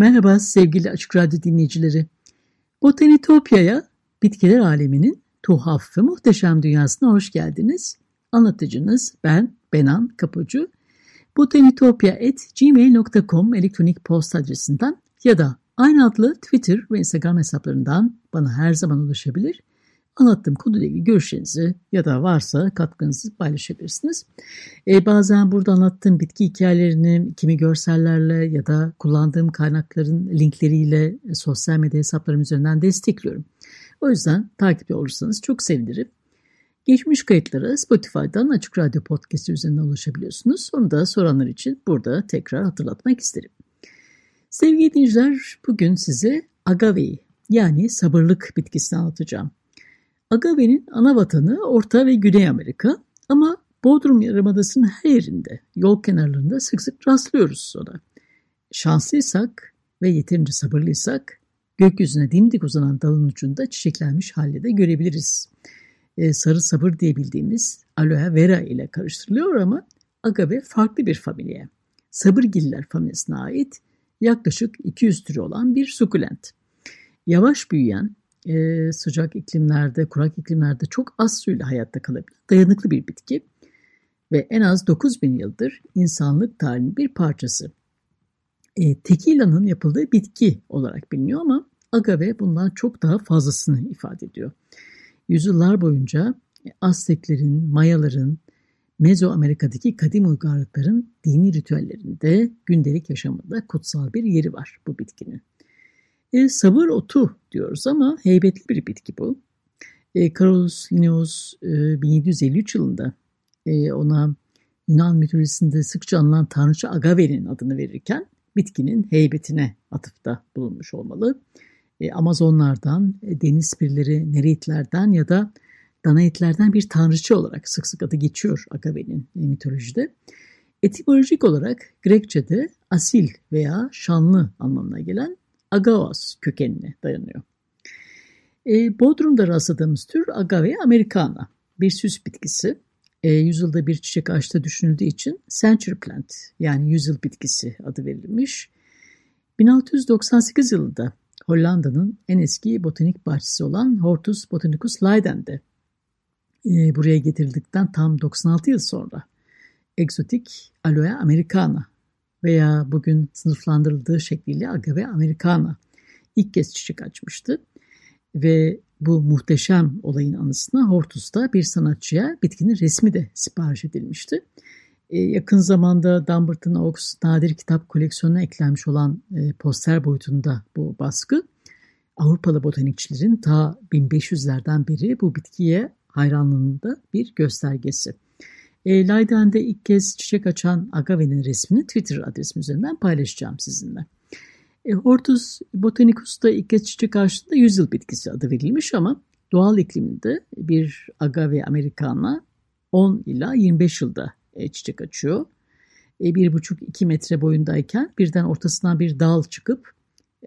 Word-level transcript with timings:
Merhaba 0.00 0.38
sevgili 0.38 0.90
Açık 0.90 1.16
Radyo 1.16 1.42
dinleyicileri. 1.42 2.06
Botanitopya'ya, 2.82 3.82
bitkiler 4.22 4.58
aleminin 4.58 5.22
tuhaf 5.42 5.98
ve 5.98 6.02
muhteşem 6.02 6.62
dünyasına 6.62 7.10
hoş 7.10 7.30
geldiniz. 7.30 7.98
Anlatıcınız 8.32 9.14
ben 9.24 9.56
Benan 9.72 10.08
Kapucu. 10.08 10.68
botanitopya.gmail.com 11.36 13.54
elektronik 13.54 14.04
posta 14.04 14.38
adresinden 14.38 14.96
ya 15.24 15.38
da 15.38 15.56
aynı 15.76 16.06
adlı 16.06 16.34
Twitter 16.34 16.80
ve 16.90 16.98
Instagram 16.98 17.38
hesaplarından 17.38 18.16
bana 18.32 18.58
her 18.58 18.74
zaman 18.74 18.98
ulaşabilir 18.98 19.60
anlattığım 20.16 20.54
konuyla 20.54 20.86
ilgili 20.86 21.04
görüşlerinizi 21.04 21.74
ya 21.92 22.04
da 22.04 22.22
varsa 22.22 22.70
katkınızı 22.70 23.36
paylaşabilirsiniz. 23.36 24.26
E, 24.88 25.06
bazen 25.06 25.52
burada 25.52 25.72
anlattığım 25.72 26.20
bitki 26.20 26.44
hikayelerini 26.44 27.34
kimi 27.36 27.56
görsellerle 27.56 28.46
ya 28.46 28.66
da 28.66 28.92
kullandığım 28.98 29.48
kaynakların 29.48 30.28
linkleriyle 30.28 31.18
e, 31.28 31.34
sosyal 31.34 31.78
medya 31.78 31.98
hesaplarım 31.98 32.40
üzerinden 32.40 32.82
destekliyorum. 32.82 33.44
O 34.00 34.10
yüzden 34.10 34.50
takipte 34.58 34.94
olursanız 34.94 35.40
çok 35.42 35.62
sevinirim. 35.62 36.08
Geçmiş 36.84 37.22
kayıtlara 37.22 37.76
Spotify'dan 37.76 38.48
Açık 38.48 38.78
Radyo 38.78 39.02
Podcast 39.02 39.48
üzerinden 39.48 39.82
ulaşabiliyorsunuz. 39.82 40.70
Onu 40.72 40.90
da 40.90 41.06
soranlar 41.06 41.46
için 41.46 41.82
burada 41.86 42.26
tekrar 42.26 42.64
hatırlatmak 42.64 43.20
isterim. 43.20 43.50
Sevgili 44.50 44.94
dinleyiciler, 44.94 45.58
bugün 45.68 45.94
size 45.94 46.42
agave 46.66 47.18
yani 47.50 47.88
sabırlık 47.88 48.52
bitkisini 48.56 48.98
anlatacağım. 48.98 49.50
Agave'nin 50.30 50.86
ana 50.92 51.16
vatanı 51.16 51.58
Orta 51.62 52.06
ve 52.06 52.14
Güney 52.14 52.48
Amerika 52.48 52.96
ama 53.28 53.56
Bodrum 53.84 54.22
Yarımadası'nın 54.22 54.86
her 54.86 55.10
yerinde, 55.10 55.60
yol 55.76 56.02
kenarlarında 56.02 56.60
sık 56.60 56.82
sık 56.82 57.08
rastlıyoruz 57.08 57.74
ona. 57.76 58.00
Şanslıysak 58.72 59.74
ve 60.02 60.08
yeterince 60.08 60.52
sabırlıysak 60.52 61.40
gökyüzüne 61.78 62.30
dimdik 62.30 62.64
uzanan 62.64 63.00
dalın 63.00 63.28
ucunda 63.28 63.70
çiçeklenmiş 63.70 64.36
halde 64.36 64.62
de 64.62 64.70
görebiliriz. 64.70 65.48
Ee, 66.18 66.32
sarı 66.32 66.60
sabır 66.60 66.98
diye 66.98 67.16
bildiğimiz 67.16 67.80
aloe 67.96 68.34
vera 68.34 68.60
ile 68.60 68.86
karıştırılıyor 68.86 69.54
ama 69.54 69.86
agave 70.22 70.60
farklı 70.60 71.06
bir 71.06 71.14
familye. 71.14 71.68
Sabırgiller 72.10 72.84
familyasına 72.88 73.42
ait 73.42 73.80
yaklaşık 74.20 74.74
200 74.84 75.24
türü 75.24 75.40
olan 75.40 75.74
bir 75.74 75.86
sukulent. 75.86 76.50
Yavaş 77.26 77.70
büyüyen 77.70 78.16
e, 78.46 78.92
sıcak 78.92 79.36
iklimlerde, 79.36 80.08
kurak 80.08 80.38
iklimlerde 80.38 80.86
çok 80.86 81.14
az 81.18 81.40
suyla 81.40 81.66
hayatta 81.66 82.02
kalabilir. 82.02 82.38
Dayanıklı 82.50 82.90
bir 82.90 83.06
bitki 83.06 83.44
ve 84.32 84.46
en 84.50 84.60
az 84.60 84.86
9000 84.86 85.38
yıldır 85.38 85.82
insanlık 85.94 86.58
tarihinin 86.58 86.96
bir 86.96 87.08
parçası. 87.08 87.70
E, 88.76 89.00
tekila'nın 89.00 89.66
yapıldığı 89.66 90.12
bitki 90.12 90.60
olarak 90.68 91.12
biliniyor 91.12 91.40
ama 91.40 91.66
agave 91.92 92.38
bundan 92.38 92.70
çok 92.70 93.02
daha 93.02 93.18
fazlasını 93.18 93.80
ifade 93.80 94.26
ediyor. 94.26 94.52
Yüzyıllar 95.28 95.80
boyunca 95.80 96.34
Azteklerin, 96.80 97.64
Mayaların, 97.64 98.38
Mezoamerika'daki 98.98 99.96
kadim 99.96 100.26
uygarlıkların 100.26 101.12
dini 101.24 101.52
ritüellerinde, 101.52 102.50
gündelik 102.66 103.10
yaşamında 103.10 103.66
kutsal 103.66 104.12
bir 104.12 104.24
yeri 104.24 104.52
var 104.52 104.80
bu 104.86 104.98
bitkinin. 104.98 105.42
E, 106.32 106.48
sabır 106.48 106.88
otu 106.88 107.36
diyoruz 107.52 107.86
ama 107.86 108.16
heybetli 108.22 108.68
bir 108.68 108.86
bitki 108.86 109.18
bu. 109.18 109.38
E, 110.14 110.32
Carolus 110.32 110.92
Linnaeus 110.92 111.54
e, 111.62 112.02
1753 112.02 112.74
yılında 112.74 113.12
e, 113.66 113.92
ona 113.92 114.34
Yunan 114.88 115.16
mitolojisinde 115.16 115.82
sıkça 115.82 116.18
anılan 116.18 116.46
tanrıça 116.46 116.90
Agave'nin 116.90 117.46
adını 117.46 117.76
verirken 117.76 118.26
bitkinin 118.56 119.06
heybetine 119.10 119.76
atıfta 119.90 120.44
bulunmuş 120.56 120.94
olmalı. 120.94 121.40
E, 122.00 122.12
Amazonlardan, 122.12 123.14
e, 123.22 123.40
deniz 123.40 123.74
pirleri, 123.74 124.32
nereitlerden 124.32 125.12
ya 125.12 125.28
da 125.28 125.52
danaitlerden 126.04 126.72
bir 126.72 126.88
tanrıça 126.88 127.36
olarak 127.36 127.68
sık 127.68 127.86
sık 127.86 128.02
adı 128.02 128.16
geçiyor 128.16 128.64
Agave'nin 128.70 129.26
e, 129.36 129.46
mitolojide. 129.46 130.14
Etimolojik 130.82 131.44
olarak 131.44 131.78
Grekçe'de 132.02 132.68
asil 132.90 133.28
veya 133.52 133.88
şanlı 133.92 134.50
anlamına 134.58 135.00
gelen 135.00 135.36
agaos 135.70 136.34
kökenine 136.40 136.94
dayanıyor. 137.02 137.42
E, 138.66 138.98
Bodrum'da 138.98 139.46
rastladığımız 139.46 140.04
tür 140.04 140.24
agave 140.32 140.74
americana 140.84 141.48
bir 141.80 141.90
süs 141.90 142.26
bitkisi. 142.26 142.78
E, 143.22 143.32
yüzyılda 143.32 143.86
bir 143.86 143.94
çiçek 143.94 144.30
ağaçta 144.30 144.64
düşünüldüğü 144.64 145.04
için 145.04 145.40
century 145.60 145.94
plant 145.94 146.32
yani 146.58 146.92
yüzyıl 146.92 147.16
bitkisi 147.24 147.76
adı 147.84 148.04
verilmiş. 148.04 148.70
1698 149.58 150.72
yılında 150.72 151.12
Hollanda'nın 151.46 152.18
en 152.28 152.38
eski 152.38 152.84
botanik 152.84 153.26
bahçesi 153.26 153.64
olan 153.64 153.98
Hortus 154.02 154.50
Botanicus 154.50 155.02
Leiden'de 155.02 155.60
e, 156.66 156.94
buraya 156.94 157.18
getirildikten 157.18 157.92
tam 157.92 158.20
96 158.20 158.70
yıl 158.70 158.78
sonra 158.78 159.22
egzotik 159.98 160.72
aloe 160.84 161.10
americana 161.10 161.89
veya 162.44 162.84
bugün 162.86 163.30
sınıflandırıldığı 163.32 164.20
şekliyle 164.20 164.70
Agave 164.70 165.06
americana 165.06 165.76
ilk 166.36 166.54
kez 166.54 166.74
çiçek 166.74 167.02
açmıştı. 167.02 167.60
Ve 168.34 168.80
bu 169.00 169.22
muhteşem 169.22 170.00
olayın 170.02 170.32
anısına 170.32 170.88
Hortus'ta 170.88 171.52
bir 171.52 171.62
sanatçıya 171.62 172.36
bitkinin 172.42 172.76
resmi 172.76 173.12
de 173.12 173.30
sipariş 173.34 173.84
edilmişti. 173.84 174.44
Ee, 175.10 175.18
yakın 175.18 175.58
zamanda 175.58 176.26
Dumbarton 176.26 176.74
Oaks 176.74 177.14
nadir 177.24 177.54
kitap 177.54 177.88
koleksiyonuna 177.88 178.42
eklenmiş 178.42 178.88
olan 178.88 179.22
e, 179.36 179.52
poster 179.52 180.04
boyutunda 180.04 180.62
bu 180.76 180.96
baskı. 180.98 181.42
Avrupalı 182.16 182.62
botanikçilerin 182.62 183.36
ta 183.36 183.78
1500'lerden 183.92 184.88
beri 184.88 185.20
bu 185.20 185.34
bitkiye 185.34 185.92
hayranlığının 186.08 186.80
da 186.82 186.96
bir 187.12 187.32
göstergesi. 187.36 188.14
E, 188.86 189.08
Leiden'de 189.08 189.62
ilk 189.64 189.84
kez 189.84 190.16
çiçek 190.16 190.46
açan 190.46 190.88
agave'nin 190.92 191.44
resmini 191.44 191.86
Twitter 191.86 192.18
adresim 192.18 192.60
üzerinden 192.60 192.96
paylaşacağım 192.96 193.58
sizinle. 193.58 194.06
E, 194.84 194.92
Hortus 194.92 195.60
botanicus'ta 195.74 196.50
ilk 196.50 196.70
kez 196.70 196.84
çiçek 196.84 197.16
açtığında 197.16 197.56
yüzyıl 197.56 197.90
bitkisi 197.90 198.30
adı 198.30 198.50
verilmiş 198.50 198.94
ama 198.94 199.20
doğal 199.52 199.78
ikliminde 199.78 200.40
bir 200.56 201.08
agave 201.20 201.64
americana 201.64 202.44
10 202.92 203.22
ila 203.26 203.54
25 203.54 204.02
yılda 204.02 204.32
e, 204.54 204.68
çiçek 204.68 205.00
açıyor. 205.00 205.46
E, 206.20 206.24
1,5-2 206.24 207.06
metre 207.06 207.40
boyundayken 207.40 208.12
birden 208.18 208.44
ortasından 208.44 209.00
bir 209.00 209.18
dal 209.18 209.42
çıkıp 209.42 209.92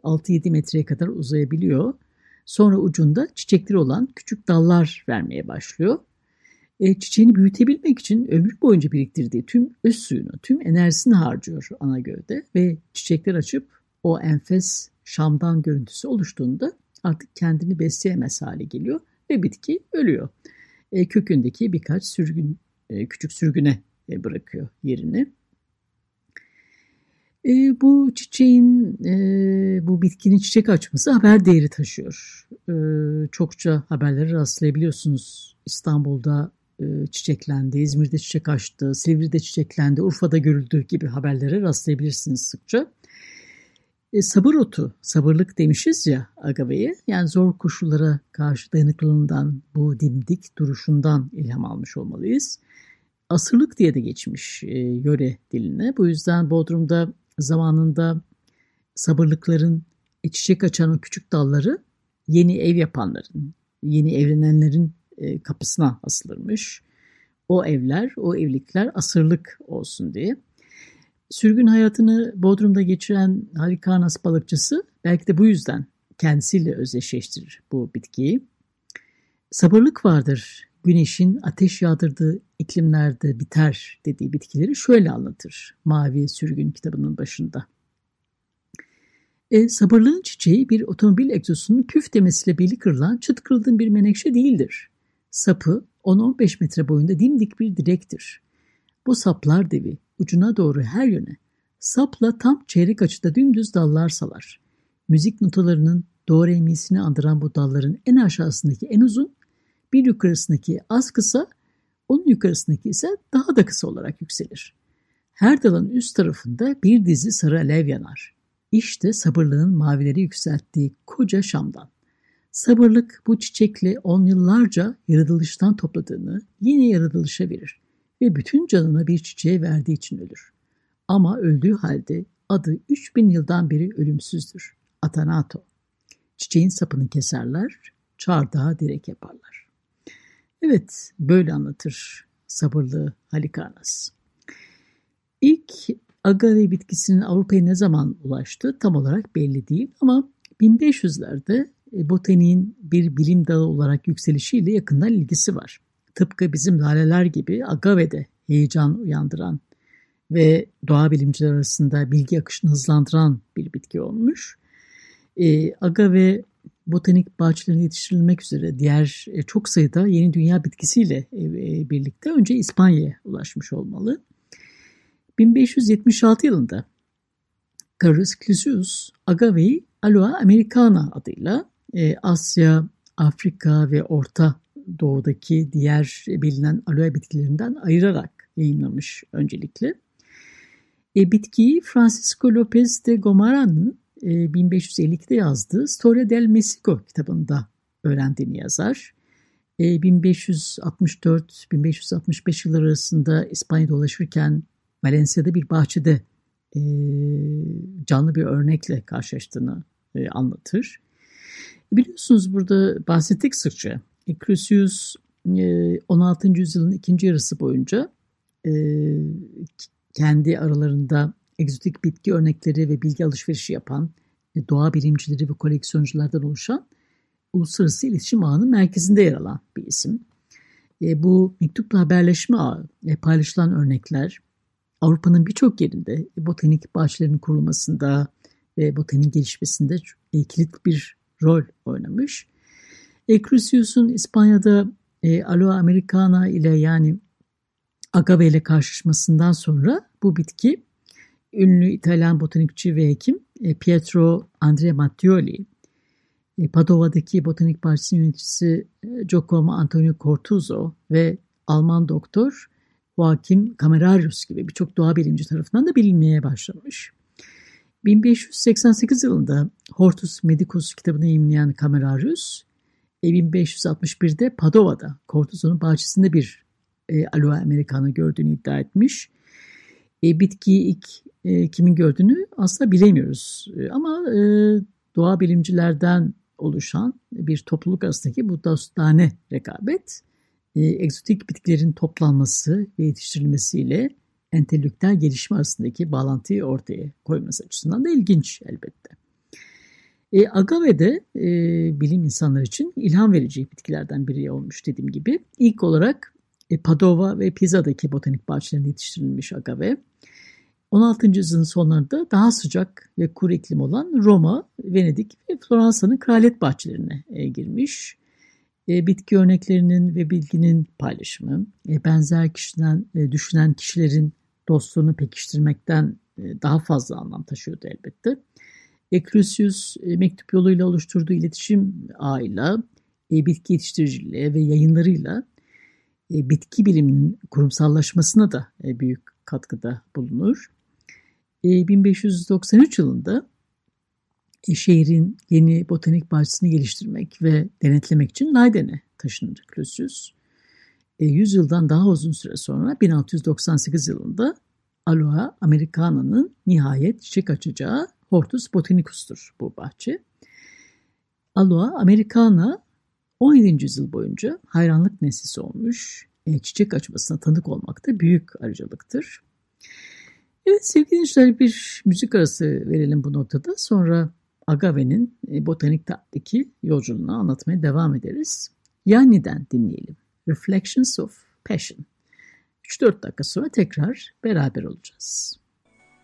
6-7 0.04 0.52
metreye 0.52 0.86
kadar 0.86 1.08
uzayabiliyor. 1.08 1.94
Sonra 2.46 2.78
ucunda 2.78 3.28
çiçekleri 3.36 3.78
olan 3.78 4.10
küçük 4.16 4.48
dallar 4.48 5.06
vermeye 5.10 5.48
başlıyor 5.48 6.00
e, 6.80 7.00
çiçeğini 7.00 7.36
büyütebilmek 7.36 8.00
için 8.00 8.32
ömür 8.32 8.62
boyunca 8.62 8.92
biriktirdiği 8.92 9.46
tüm 9.46 9.70
öz 9.84 9.96
suyunu, 9.96 10.32
tüm 10.44 10.68
enerjisini 10.68 11.14
harcıyor 11.14 11.68
ana 11.80 12.00
gövde 12.00 12.44
ve 12.56 12.78
çiçekler 12.94 13.36
açıp 13.36 13.68
o 14.04 14.20
enfes 14.20 14.90
şamdan 15.06 15.62
görüntüsü 15.62 16.08
oluştuğunda 16.08 16.74
artık 17.04 17.36
kendini 17.36 17.80
besleyemez 17.80 18.42
hale 18.42 18.64
geliyor 18.64 19.00
ve 19.30 19.44
bitki 19.44 19.80
ölüyor. 19.94 20.30
E, 20.92 21.06
kökündeki 21.06 21.74
birkaç 21.74 22.06
sürgün, 22.06 22.58
e, 22.90 23.06
küçük 23.06 23.34
sürgüne 23.34 23.80
e, 24.10 24.24
bırakıyor 24.24 24.68
yerini. 24.84 25.32
E, 27.46 27.82
bu 27.82 28.12
çiçeğin, 28.16 28.98
e, 29.06 29.88
bu 29.88 30.02
bitkinin 30.02 30.38
çiçek 30.38 30.70
açması 30.70 31.12
haber 31.12 31.46
değeri 31.46 31.70
taşıyor. 31.70 32.48
E, 32.70 32.74
çokça 33.32 33.84
haberlere 33.90 34.32
rastlayabiliyorsunuz. 34.32 35.56
İstanbul'da 35.66 36.52
çiçeklendi, 37.12 37.80
İzmir'de 37.80 38.18
çiçek 38.18 38.50
açtı, 38.50 38.96
Silivri'de 38.96 39.40
çiçeklendi, 39.40 40.02
Urfa'da 40.02 40.38
görüldü 40.38 40.86
gibi 40.88 41.08
haberlere 41.08 41.62
rastlayabilirsiniz 41.62 42.42
sıkça. 42.42 42.92
E, 44.14 44.22
sabır 44.22 44.54
otu, 44.54 44.94
sabırlık 45.02 45.58
demişiz 45.58 46.08
ya 46.08 46.28
agaveye. 46.38 46.96
Yani 47.08 47.28
zor 47.28 47.58
koşullara 47.58 48.20
karşı 48.32 48.72
dayanıklılığından, 48.72 49.62
bu 49.76 50.00
dimdik 50.00 50.58
duruşundan 50.58 51.32
ilham 51.34 51.66
almış 51.66 51.98
olmalıyız. 51.98 52.60
Asırlık 53.30 53.80
diye 53.80 53.94
de 53.94 54.00
geçmiş 54.00 54.64
e, 54.64 54.80
yöre 54.80 55.38
diline. 55.52 55.94
Bu 55.98 56.08
yüzden 56.08 56.50
Bodrum'da 56.50 57.14
zamanında 57.40 58.22
sabırlıkların 58.96 59.84
e, 60.24 60.30
çiçek 60.32 60.64
açan 60.64 60.90
o 60.90 61.00
küçük 61.00 61.32
dalları 61.32 61.78
yeni 62.28 62.58
ev 62.58 62.76
yapanların, 62.76 63.54
yeni 63.84 64.16
evlenenlerin 64.16 64.94
e, 65.18 65.40
kapısına 65.40 66.00
asılırmış. 66.04 66.82
O 67.50 67.66
evler, 67.66 68.14
o 68.18 68.36
evlilikler 68.36 68.92
asırlık 68.94 69.60
olsun 69.68 70.14
diye. 70.14 70.38
Sürgün 71.30 71.68
hayatını 71.68 72.34
Bodrum'da 72.36 72.82
geçiren 72.82 73.46
Harikanas 73.58 74.24
balıkçısı 74.26 74.84
belki 75.04 75.28
de 75.28 75.38
bu 75.38 75.46
yüzden 75.46 75.86
kendisiyle 76.18 76.76
özdeşleştirir 76.76 77.62
bu 77.72 77.92
bitkiyi. 77.96 78.48
Sabırlık 79.52 80.06
vardır. 80.06 80.64
Güneşin 80.84 81.40
ateş 81.44 81.82
yağdırdığı 81.82 82.40
iklimlerde 82.60 83.40
biter 83.40 84.00
dediği 84.06 84.34
bitkileri 84.34 84.76
şöyle 84.76 85.12
anlatır 85.12 85.76
Mavi 85.86 86.30
Sürgün 86.30 86.72
kitabının 86.72 87.18
başında. 87.18 87.66
E, 89.52 89.70
sabırlığın 89.70 90.22
çiçeği 90.22 90.70
bir 90.70 90.82
otomobil 90.82 91.30
egzosunun 91.30 91.84
püf 91.84 92.14
demesiyle 92.14 92.58
birlik 92.58 92.82
kırılan 92.82 93.18
çıt 93.18 93.42
kırıldığın 93.42 93.80
bir 93.80 93.88
menekşe 93.88 94.34
değildir. 94.34 94.90
Sapı 95.34 95.86
10-15 96.04 96.58
metre 96.62 96.88
boyunda 96.88 97.20
dimdik 97.20 97.60
bir 97.60 97.78
direktir. 97.78 98.42
Bu 99.08 99.16
saplar 99.16 99.72
devi 99.72 99.98
ucuna 100.20 100.58
doğru 100.58 100.82
her 100.82 101.08
yöne 101.08 101.38
sapla 101.80 102.38
tam 102.38 102.64
çeyrek 102.68 103.02
açıda 103.02 103.36
dümdüz 103.36 103.74
dallar 103.74 104.10
salar. 104.10 104.60
Müzik 105.10 105.42
notalarının 105.42 106.04
do 106.30 106.48
re 106.48 107.00
andıran 107.00 107.42
bu 107.42 107.56
dalların 107.56 107.98
en 108.06 108.16
aşağısındaki 108.16 108.86
en 108.86 109.02
uzun, 109.02 109.36
bir 109.94 110.06
yukarısındaki 110.06 110.80
az 110.90 111.12
kısa, 111.12 111.48
onun 112.08 112.28
yukarısındaki 112.28 112.90
ise 112.90 113.08
daha 113.34 113.56
da 113.56 113.66
kısa 113.66 113.88
olarak 113.88 114.22
yükselir. 114.22 114.74
Her 115.34 115.64
dalın 115.64 115.90
üst 115.90 116.16
tarafında 116.16 116.76
bir 116.84 117.06
dizi 117.06 117.32
sarı 117.32 117.60
alev 117.60 117.88
yanar. 117.88 118.36
İşte 118.72 119.14
sabırlığın 119.14 119.76
mavileri 119.76 120.22
yükselttiği 120.22 120.96
koca 121.08 121.42
Şam'dan. 121.42 121.93
Sabırlık 122.54 123.22
bu 123.28 123.40
çiçekle 123.40 124.00
on 124.00 124.26
yıllarca 124.26 124.96
yaratılıştan 125.08 125.76
topladığını 125.76 126.42
yine 126.62 126.88
yaratılışa 126.88 127.50
verir 127.50 127.82
ve 128.22 128.36
bütün 128.36 128.68
canını 128.68 129.08
bir 129.08 129.20
çiçeğe 129.20 129.62
verdiği 129.62 129.94
için 129.94 130.18
ölür. 130.18 130.54
Ama 131.08 131.38
öldüğü 131.38 131.74
halde 131.74 132.26
adı 132.50 132.78
3000 132.90 133.30
yıldan 133.30 133.70
beri 133.70 133.90
ölümsüzdür. 133.98 134.78
Atanato. 135.02 135.64
Çiçeğin 136.38 136.70
sapını 136.70 137.08
keserler, 137.08 137.80
çardağa 138.18 138.80
direk 138.80 139.08
yaparlar. 139.08 139.68
Evet, 140.62 141.12
böyle 141.20 141.54
anlatır 141.54 142.26
sabırlı 142.48 143.14
Halikanas. 143.32 144.10
İlk 145.42 145.74
agave 146.24 146.72
bitkisinin 146.72 147.22
Avrupa'ya 147.22 147.64
ne 147.64 147.76
zaman 147.76 148.16
ulaştı 148.24 148.78
tam 148.80 148.96
olarak 148.96 149.36
belli 149.36 149.68
değil 149.68 149.92
ama 150.02 150.30
1500'lerde 150.62 151.60
e, 151.60 151.72
botaniğin 151.94 152.76
bir 152.82 153.18
bilim 153.18 153.48
dalı 153.48 153.66
olarak 153.66 154.08
yükselişiyle 154.08 154.72
yakından 154.72 155.14
ilgisi 155.14 155.56
var. 155.56 155.80
Tıpkı 156.16 156.54
bizim 156.54 156.80
laleler 156.80 157.26
gibi 157.26 157.66
agavede 157.66 158.26
heyecan 158.48 159.00
uyandıran 159.00 159.60
ve 160.32 160.66
doğa 160.88 161.12
bilimciler 161.12 161.54
arasında 161.54 162.12
bilgi 162.12 162.40
akışını 162.40 162.72
hızlandıran 162.72 163.40
bir 163.58 163.74
bitki 163.74 164.02
olmuş. 164.02 164.58
E, 165.38 165.74
agave 165.82 166.44
botanik 166.88 167.40
bahçelerine 167.40 167.84
yetiştirilmek 167.84 168.42
üzere 168.42 168.80
diğer 168.80 169.26
e, 169.32 169.44
çok 169.44 169.70
sayıda 169.70 170.08
yeni 170.08 170.34
dünya 170.34 170.64
bitkisiyle 170.64 171.28
e, 171.32 171.44
e, 171.44 171.90
birlikte 171.90 172.32
önce 172.32 172.56
İspanya'ya 172.56 173.16
ulaşmış 173.26 173.74
olmalı. 173.74 174.22
1576 175.40 176.46
yılında 176.46 176.86
Carus 178.04 178.30
Clusius 178.46 179.10
agaveyi 179.26 179.86
Aloe 180.02 180.38
americana 180.42 181.12
adıyla 181.14 181.60
e, 181.60 181.73
Asya, 182.24 182.90
Afrika 183.18 183.92
ve 183.92 184.04
Orta 184.04 184.56
Doğu'daki 185.00 185.70
diğer 185.74 186.26
bilinen 186.28 186.84
aloe 186.86 187.16
bitkilerinden 187.16 187.76
ayırarak 187.84 188.50
yayınlamış 188.58 189.24
öncelikle. 189.34 189.94
E, 191.16 191.32
bitkiyi 191.32 191.82
Francisco 191.82 192.50
López 192.50 193.06
de 193.06 193.16
Gomara'nın 193.16 193.98
e, 194.22 194.28
1552'de 194.28 195.36
yazdığı 195.36 195.88
Storia 195.88 196.30
del 196.30 196.46
Messico 196.46 197.02
kitabında 197.08 197.68
öğrendiğini 198.04 198.58
yazar. 198.58 199.14
E, 199.80 199.84
1564-1565 199.84 202.68
yılları 202.68 202.86
arasında 202.86 203.46
İspanya'da 203.46 203.92
dolaşırken 203.92 204.64
Valencia'da 205.04 205.54
bir 205.54 205.70
bahçede 205.70 206.22
e, 206.76 206.80
canlı 208.06 208.36
bir 208.36 208.44
örnekle 208.44 209.02
karşılaştığını 209.02 209.84
e, 210.16 210.30
anlatır. 210.30 211.03
Biliyorsunuz 211.94 212.54
burada 212.54 213.08
bahsettik 213.08 213.56
sıkça. 213.56 214.02
Crucius 214.46 215.16
16. 216.08 216.48
yüzyılın 216.48 216.92
ikinci 216.92 217.28
yarısı 217.28 217.60
boyunca 217.60 218.12
e, 218.66 218.72
kendi 220.14 220.60
aralarında 220.60 221.34
egzotik 221.60 222.04
bitki 222.04 222.34
örnekleri 222.34 222.90
ve 222.90 223.02
bilgi 223.02 223.26
alışverişi 223.26 223.74
yapan 223.74 224.10
e, 224.56 224.68
doğa 224.68 224.94
bilimcileri 224.94 225.50
ve 225.50 225.54
koleksiyonculardan 225.54 226.44
oluşan 226.44 226.86
uluslararası 227.54 228.08
iletişim 228.08 228.44
ağının 228.44 228.70
merkezinde 228.70 229.22
yer 229.22 229.34
alan 229.34 229.60
bir 229.78 229.88
isim. 229.88 230.20
E, 231.02 231.24
bu 231.24 231.56
mektupla 231.62 232.00
haberleşme 232.00 232.58
ağı, 232.58 232.88
e, 233.06 233.16
paylaşılan 233.16 233.74
örnekler 233.74 234.40
Avrupa'nın 235.02 235.46
birçok 235.46 235.82
yerinde 235.82 236.28
botanik 236.38 236.96
bahçelerinin 236.96 237.38
kurulmasında 237.38 238.28
ve 238.78 238.96
botaniğin 238.96 239.32
gelişmesinde 239.32 239.98
kilit 240.50 240.86
bir 240.86 241.23
rol 241.44 241.64
oynamış. 241.86 242.48
E, 243.28 243.42
Crucius'un 243.42 244.10
İspanya'da 244.10 244.86
e, 245.24 245.44
Aloe 245.44 245.74
americana 245.74 246.48
ile 246.48 246.70
yani 246.70 247.20
agave 248.14 248.48
ile 248.48 248.64
karşılaşmasından 248.64 249.52
sonra 249.52 250.10
bu 250.24 250.36
bitki 250.36 250.84
ünlü 251.54 251.90
İtalyan 251.90 252.40
botanikçi 252.40 252.96
ve 252.96 253.10
hekim 253.10 253.40
e, 253.62 253.74
Pietro 253.74 254.48
Andrea 254.62 254.94
Mattioli, 254.94 255.66
e, 256.58 256.68
Padova'daki 256.68 257.46
botanik 257.46 257.84
bahçesi 257.84 258.16
yöneticisi 258.16 258.88
e, 259.04 259.24
Giacomo 259.24 259.72
Antonio 259.72 260.14
Cortuzzo 260.20 260.94
ve 261.12 261.38
Alman 261.68 262.10
doktor 262.10 262.70
Joachim 263.20 263.76
Camerarius 263.82 264.46
gibi 264.46 264.68
birçok 264.68 264.98
doğa 264.98 265.16
bilimci 265.16 265.48
tarafından 265.48 265.88
da 265.88 265.96
bilinmeye 265.96 266.44
başlamış. 266.44 267.12
1588 268.06 269.24
yılında 269.24 269.70
Hortus 269.94 270.44
Medicus 270.44 270.94
kitabını 270.94 271.26
yayınlayan 271.26 271.74
Camerarius, 271.82 272.64
1561'de 273.24 274.50
Padova'da 274.50 275.20
Cortuzzo'nun 275.30 275.82
bahçesinde 275.82 276.34
bir 276.34 276.64
e, 277.10 277.28
Aloe 277.28 277.58
americana 277.58 278.10
gördüğünü 278.10 278.54
iddia 278.54 278.80
etmiş. 278.80 279.30
E, 280.24 280.40
bitkiyi 280.40 280.82
ilk 280.82 281.06
e, 281.46 281.68
kimin 281.72 281.96
gördüğünü 281.96 282.46
aslında 282.58 282.92
bilemiyoruz. 282.92 283.68
E, 283.78 283.90
ama 283.90 284.24
e, 284.30 284.38
doğa 285.16 285.40
bilimcilerden 285.40 286.34
oluşan 286.58 287.14
bir 287.32 287.58
topluluk 287.58 288.04
arasındaki 288.04 288.50
bu 288.50 288.64
dostane 288.64 289.32
rekabet 289.52 290.22
e, 290.76 290.82
egzotik 290.82 291.50
bitkilerin 291.50 291.92
toplanması 291.92 292.88
ve 293.00 293.04
yetiştirilmesiyle 293.06 294.10
entelektüel 294.54 295.20
gelişme 295.20 295.58
arasındaki 295.58 296.12
bağlantıyı 296.12 296.64
ortaya 296.64 297.12
koyması 297.26 297.64
açısından 297.64 298.06
da 298.06 298.10
ilginç 298.10 298.62
elbette. 298.66 299.10
E, 300.34 300.50
agave 300.52 301.00
de 301.00 301.24
e, 301.36 301.42
bilim 302.02 302.24
insanları 302.24 302.64
için 302.64 302.94
ilham 302.96 303.34
verici 303.34 303.72
bitkilerden 303.72 304.28
biri 304.28 304.52
olmuş 304.52 304.86
dediğim 304.86 305.12
gibi. 305.12 305.40
İlk 305.60 305.84
olarak 305.84 306.34
e, 306.70 306.78
Padova 306.78 307.40
ve 307.40 307.52
Pisa'daki 307.52 308.12
botanik 308.12 308.48
bahçelerinde 308.48 308.88
yetiştirilmiş 308.88 309.54
agave. 309.54 309.98
16. 310.92 311.28
yüzyılın 311.28 311.64
sonlarında 311.64 312.28
daha 312.32 312.52
sıcak 312.52 313.10
ve 313.20 313.34
kuru 313.34 313.54
iklim 313.54 313.82
olan 313.82 314.12
Roma, 314.24 314.70
Venedik 314.84 315.38
ve 315.50 315.58
Floransa'nın 315.68 316.18
kraliyet 316.18 316.62
bahçelerine 316.62 317.24
e, 317.30 317.48
girmiş. 317.48 318.18
E, 318.90 319.08
bitki 319.08 319.38
örneklerinin 319.38 320.16
ve 320.16 320.30
bilginin 320.30 320.88
paylaşımı, 321.00 321.66
e, 321.90 322.04
benzer 322.04 322.54
kişiden 322.54 323.06
e, 323.16 323.32
düşünen 323.32 323.74
kişilerin 323.74 324.34
dostluğunu 324.68 325.14
pekiştirmekten 325.14 326.18
e, 326.38 326.62
daha 326.62 326.80
fazla 326.80 327.18
anlam 327.18 327.44
taşıyordu 327.44 327.88
elbette. 327.88 328.40
Eclusius 329.12 329.98
e, 330.04 330.18
mektup 330.18 330.54
yoluyla 330.54 330.86
oluşturduğu 330.86 331.34
iletişim 331.34 332.08
ağıyla, 332.20 332.84
e, 333.32 333.46
bitki 333.46 333.74
yetiştiriciliği 333.74 334.54
ve 334.54 334.60
yayınlarıyla 334.60 335.44
bitki 336.32 336.86
biliminin 336.86 337.40
kurumsallaşmasına 337.52 338.52
da 338.52 338.68
büyük 338.84 339.22
katkıda 339.46 340.02
bulunur. 340.16 340.72
1593 341.64 343.00
yılında 343.00 343.50
şehrin 344.74 345.38
yeni 345.50 345.90
botanik 345.90 346.32
bahçesini 346.32 346.70
geliştirmek 346.70 347.42
ve 347.42 347.70
denetlemek 347.82 348.30
için 348.30 348.56
Leiden'e 348.56 349.02
taşındı 349.18 349.62
Clusius. 349.76 350.34
E, 351.20 351.26
100 351.26 351.54
yıldan 351.54 351.90
daha 351.90 352.08
uzun 352.08 352.32
süre 352.32 352.58
sonra 352.58 352.98
1698 353.02 354.08
yılında 354.08 354.56
Aloha 355.06 355.58
Americana'nın 355.62 356.56
nihayet 356.68 357.22
çiçek 357.22 357.50
açacağı 357.50 358.08
Hortus 358.30 358.74
Botanicus'tur 358.74 359.56
bu 359.60 359.74
bahçe. 359.78 360.24
Aloha 361.56 361.96
Americana 361.96 362.84
17. 363.40 363.84
yüzyıl 363.84 364.14
boyunca 364.14 364.60
hayranlık 364.66 365.22
nesnesi 365.22 365.62
olmuş, 365.62 366.28
e, 366.46 366.60
çiçek 366.60 366.94
açmasına 366.94 367.38
tanık 367.38 367.68
olmak 367.68 368.08
da 368.08 368.20
büyük 368.20 368.62
ayrıcalıktır. 368.62 369.44
Evet 370.66 370.88
sevgili 370.88 371.12
dinleyiciler 371.12 371.60
bir 371.60 372.02
müzik 372.06 372.36
arası 372.36 372.66
verelim 372.66 373.24
bu 373.24 373.34
noktada. 373.34 373.74
Sonra 373.78 374.30
Agave'nin 374.68 375.38
e, 375.52 375.66
botanikteki 375.66 376.72
yolculuğunu 376.84 377.34
anlatmaya 377.40 377.82
devam 377.84 378.16
ederiz. 378.16 378.72
Yanni'den 379.06 379.68
dinleyelim. 379.72 380.16
Reflections 380.48 381.20
of 381.20 381.46
Passion. 381.66 382.06
3-4 382.84 383.24
dakika 383.24 383.44
sonra 383.44 383.70
tekrar 383.70 384.34
beraber 384.44 384.84
olacağız. 384.84 385.60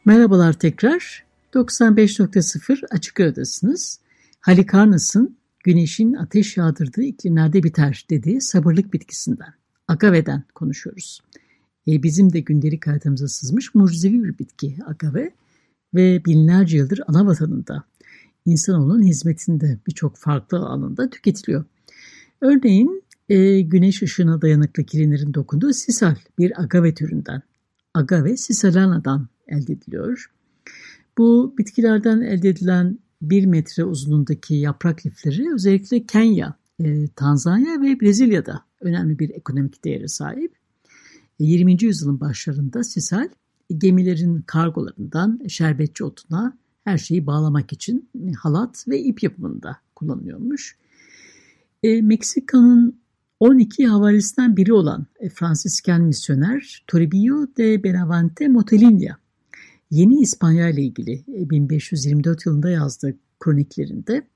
Merhabalar 0.06 0.54
tekrar. 0.54 1.26
95.0 1.54 2.86
Açık 2.90 3.20
Radyo'dasınız. 3.20 4.00
Halikarnas'ın 4.40 5.38
güneşin 5.64 6.14
ateş 6.14 6.58
yağdırdığı 6.58 7.04
iklimlerde 7.04 7.64
biter 7.64 8.06
dediği 8.10 8.42
sabırlık 8.42 8.94
bitkisinden, 8.94 9.54
agave'den 9.88 10.44
konuşuyoruz. 10.56 11.22
E, 11.88 12.04
bizim 12.04 12.34
de 12.34 12.40
gündelik 12.40 12.88
hayatımıza 12.88 13.28
sızmış 13.28 13.76
mucizevi 13.76 14.24
bir 14.24 14.40
bitki 14.40 14.78
agave 14.86 15.32
ve 15.94 16.26
binlerce 16.26 16.78
yıldır 16.78 17.02
ana 17.08 17.26
vatanında 17.26 17.84
insanoğlunun 18.46 19.04
hizmetinde 19.04 19.78
birçok 19.88 20.18
farklı 20.18 20.58
alanda 20.58 21.10
tüketiliyor. 21.10 21.66
Örneğin 22.42 23.04
e, 23.30 23.62
güneş 23.62 24.04
ışığına 24.04 24.42
dayanıklı 24.42 24.84
kirinlerin 24.84 25.34
dokunduğu 25.34 25.74
sisal 25.74 26.16
bir 26.38 26.62
agave 26.62 26.94
türünden. 26.94 27.42
Agave 27.94 28.38
sisalana'dan 28.38 29.28
elde 29.48 29.74
ediliyor. 29.74 30.32
Bu 31.18 31.56
bitkilerden 31.58 32.22
elde 32.22 32.50
edilen 32.50 33.00
bir 33.22 33.46
metre 33.46 33.84
uzunluğundaki 33.84 34.56
yaprak 34.56 35.06
lifleri 35.06 35.54
özellikle 35.54 36.06
Kenya, 36.06 36.56
e, 36.80 37.08
Tanzanya 37.08 37.82
ve 37.82 38.00
Brezilya'da 38.00 38.64
önemli 38.82 39.20
bir 39.20 39.30
ekonomik 39.30 39.86
değere 39.86 40.08
sahip. 40.08 40.56
20. 41.40 41.74
E, 41.74 41.78
yüzyılın 41.82 42.20
başlarında 42.20 42.84
sisal 42.84 43.30
gemilerin 43.78 44.42
kargolarından 44.42 45.40
şerbetçi 45.48 46.04
otuna 46.04 46.58
her 46.84 46.98
şeyi 46.98 47.26
bağlamak 47.26 47.74
için 47.74 48.10
halat 48.38 48.86
ve 48.88 49.00
ip 49.02 49.24
yapımında 49.24 49.78
kullanılıyormuş. 49.96 50.78
E, 51.84 52.02
Meksika'nın 52.02 53.00
12 53.40 53.88
havalisinden 53.88 54.58
biri 54.58 54.74
olan 54.74 55.06
e, 55.20 55.30
Fransisken 55.30 56.02
misyoner 56.02 56.84
Toribio 56.88 57.48
de 57.58 57.84
Benavente 57.84 58.48
Motolinha, 58.48 59.18
Yeni 59.92 60.22
İspanya 60.22 60.70
ile 60.70 60.82
ilgili 60.82 61.24
1524 61.28 62.40
e, 62.40 62.50
yılında 62.50 62.70
yazdığı 62.70 63.18
kroniklerinde 63.40 64.28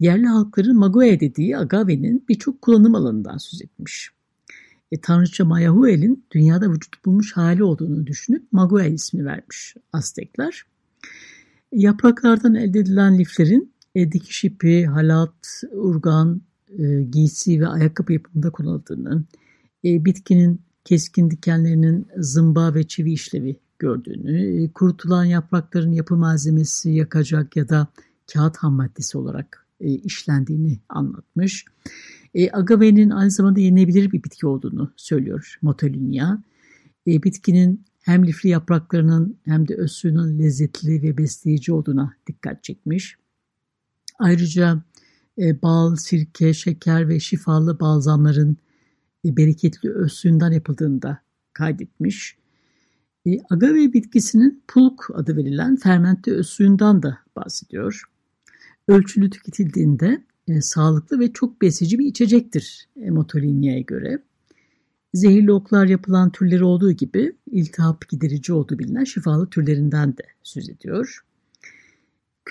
yerli 0.00 0.26
halkların 0.26 0.76
Magoe 0.76 1.20
dediği 1.20 1.58
agave'nin 1.58 2.24
birçok 2.28 2.62
kullanım 2.62 2.94
alanından 2.94 3.36
söz 3.38 3.62
etmiş. 3.62 4.10
E, 4.92 5.00
Tanrıça 5.00 5.44
Mayahuel'in 5.44 6.24
dünyada 6.30 6.72
vücut 6.72 7.04
bulmuş 7.04 7.36
hali 7.36 7.64
olduğunu 7.64 8.06
düşünüp 8.06 8.52
Magoe 8.52 8.90
ismini 8.90 9.24
vermiş 9.24 9.74
Aztekler. 9.92 10.62
Yapraklardan 11.72 12.54
elde 12.54 12.78
edilen 12.78 13.18
liflerin 13.18 13.72
e, 13.94 14.12
dikiş 14.12 14.44
ipi, 14.44 14.86
halat, 14.86 15.62
urgan, 15.72 16.42
e, 16.78 17.02
giysi 17.02 17.60
ve 17.60 17.66
ayakkabı 17.68 18.12
yapımında 18.12 18.50
kullanıldığını, 18.50 19.24
e, 19.84 20.04
bitkinin 20.04 20.60
keskin 20.84 21.30
dikenlerinin 21.30 22.06
zımba 22.16 22.74
ve 22.74 22.88
çivi 22.88 23.12
işlevi 23.12 23.56
gördüğünü, 23.78 24.62
e, 24.62 24.72
kurutulan 24.72 25.24
yaprakların 25.24 25.92
yapı 25.92 26.16
malzemesi 26.16 26.90
yakacak 26.90 27.56
ya 27.56 27.68
da 27.68 27.86
kağıt 28.32 28.56
ham 28.56 28.72
maddesi 28.72 29.18
olarak 29.18 29.66
e, 29.80 29.90
işlendiğini 29.90 30.78
anlatmış. 30.88 31.64
E, 32.34 32.50
agave'nin 32.50 33.10
aynı 33.10 33.30
zamanda 33.30 33.60
yenilebilir 33.60 34.12
bir 34.12 34.22
bitki 34.22 34.46
olduğunu 34.46 34.92
söylüyor 34.96 35.58
Motolinea. 35.62 36.42
E, 37.06 37.22
bitkinin 37.22 37.84
hem 38.02 38.26
lifli 38.26 38.48
yapraklarının 38.48 39.38
hem 39.44 39.68
de 39.68 39.74
öz 39.74 39.92
suyunun 39.92 40.38
lezzetli 40.38 41.02
ve 41.02 41.18
besleyici 41.18 41.72
olduğuna 41.72 42.14
dikkat 42.26 42.64
çekmiş. 42.64 43.16
Ayrıca 44.18 44.82
e, 45.40 45.62
bal, 45.62 45.96
sirke, 45.96 46.54
şeker 46.54 47.08
ve 47.08 47.20
şifalı 47.20 47.80
balzamların 47.80 48.56
e, 49.24 49.36
bereketli 49.36 49.90
öz 49.90 50.12
suyundan 50.12 50.52
yapıldığını 50.52 51.02
da 51.02 51.18
kaydetmiş. 51.52 52.36
E, 53.26 53.30
agave 53.50 53.92
bitkisinin 53.92 54.62
pulk 54.68 55.10
adı 55.14 55.36
verilen 55.36 55.76
fermente 55.76 56.32
öz 56.32 56.46
suyundan 56.46 57.02
da 57.02 57.18
bahsediyor. 57.36 58.02
Ölçülü 58.88 59.30
tüketildiğinde 59.30 60.24
e, 60.48 60.60
sağlıklı 60.60 61.20
ve 61.20 61.32
çok 61.32 61.62
besici 61.62 61.98
bir 61.98 62.06
içecektir 62.06 62.88
e, 62.96 63.10
Motolinya'ya 63.10 63.80
göre. 63.80 64.22
Zehirli 65.14 65.52
oklar 65.52 65.86
yapılan 65.86 66.30
türleri 66.30 66.64
olduğu 66.64 66.92
gibi 66.92 67.32
iltihap 67.50 68.08
giderici 68.08 68.52
olduğu 68.52 68.78
bilinen 68.78 69.04
şifalı 69.04 69.50
türlerinden 69.50 70.16
de 70.16 70.22
söz 70.42 70.68
ediyor. 70.68 71.24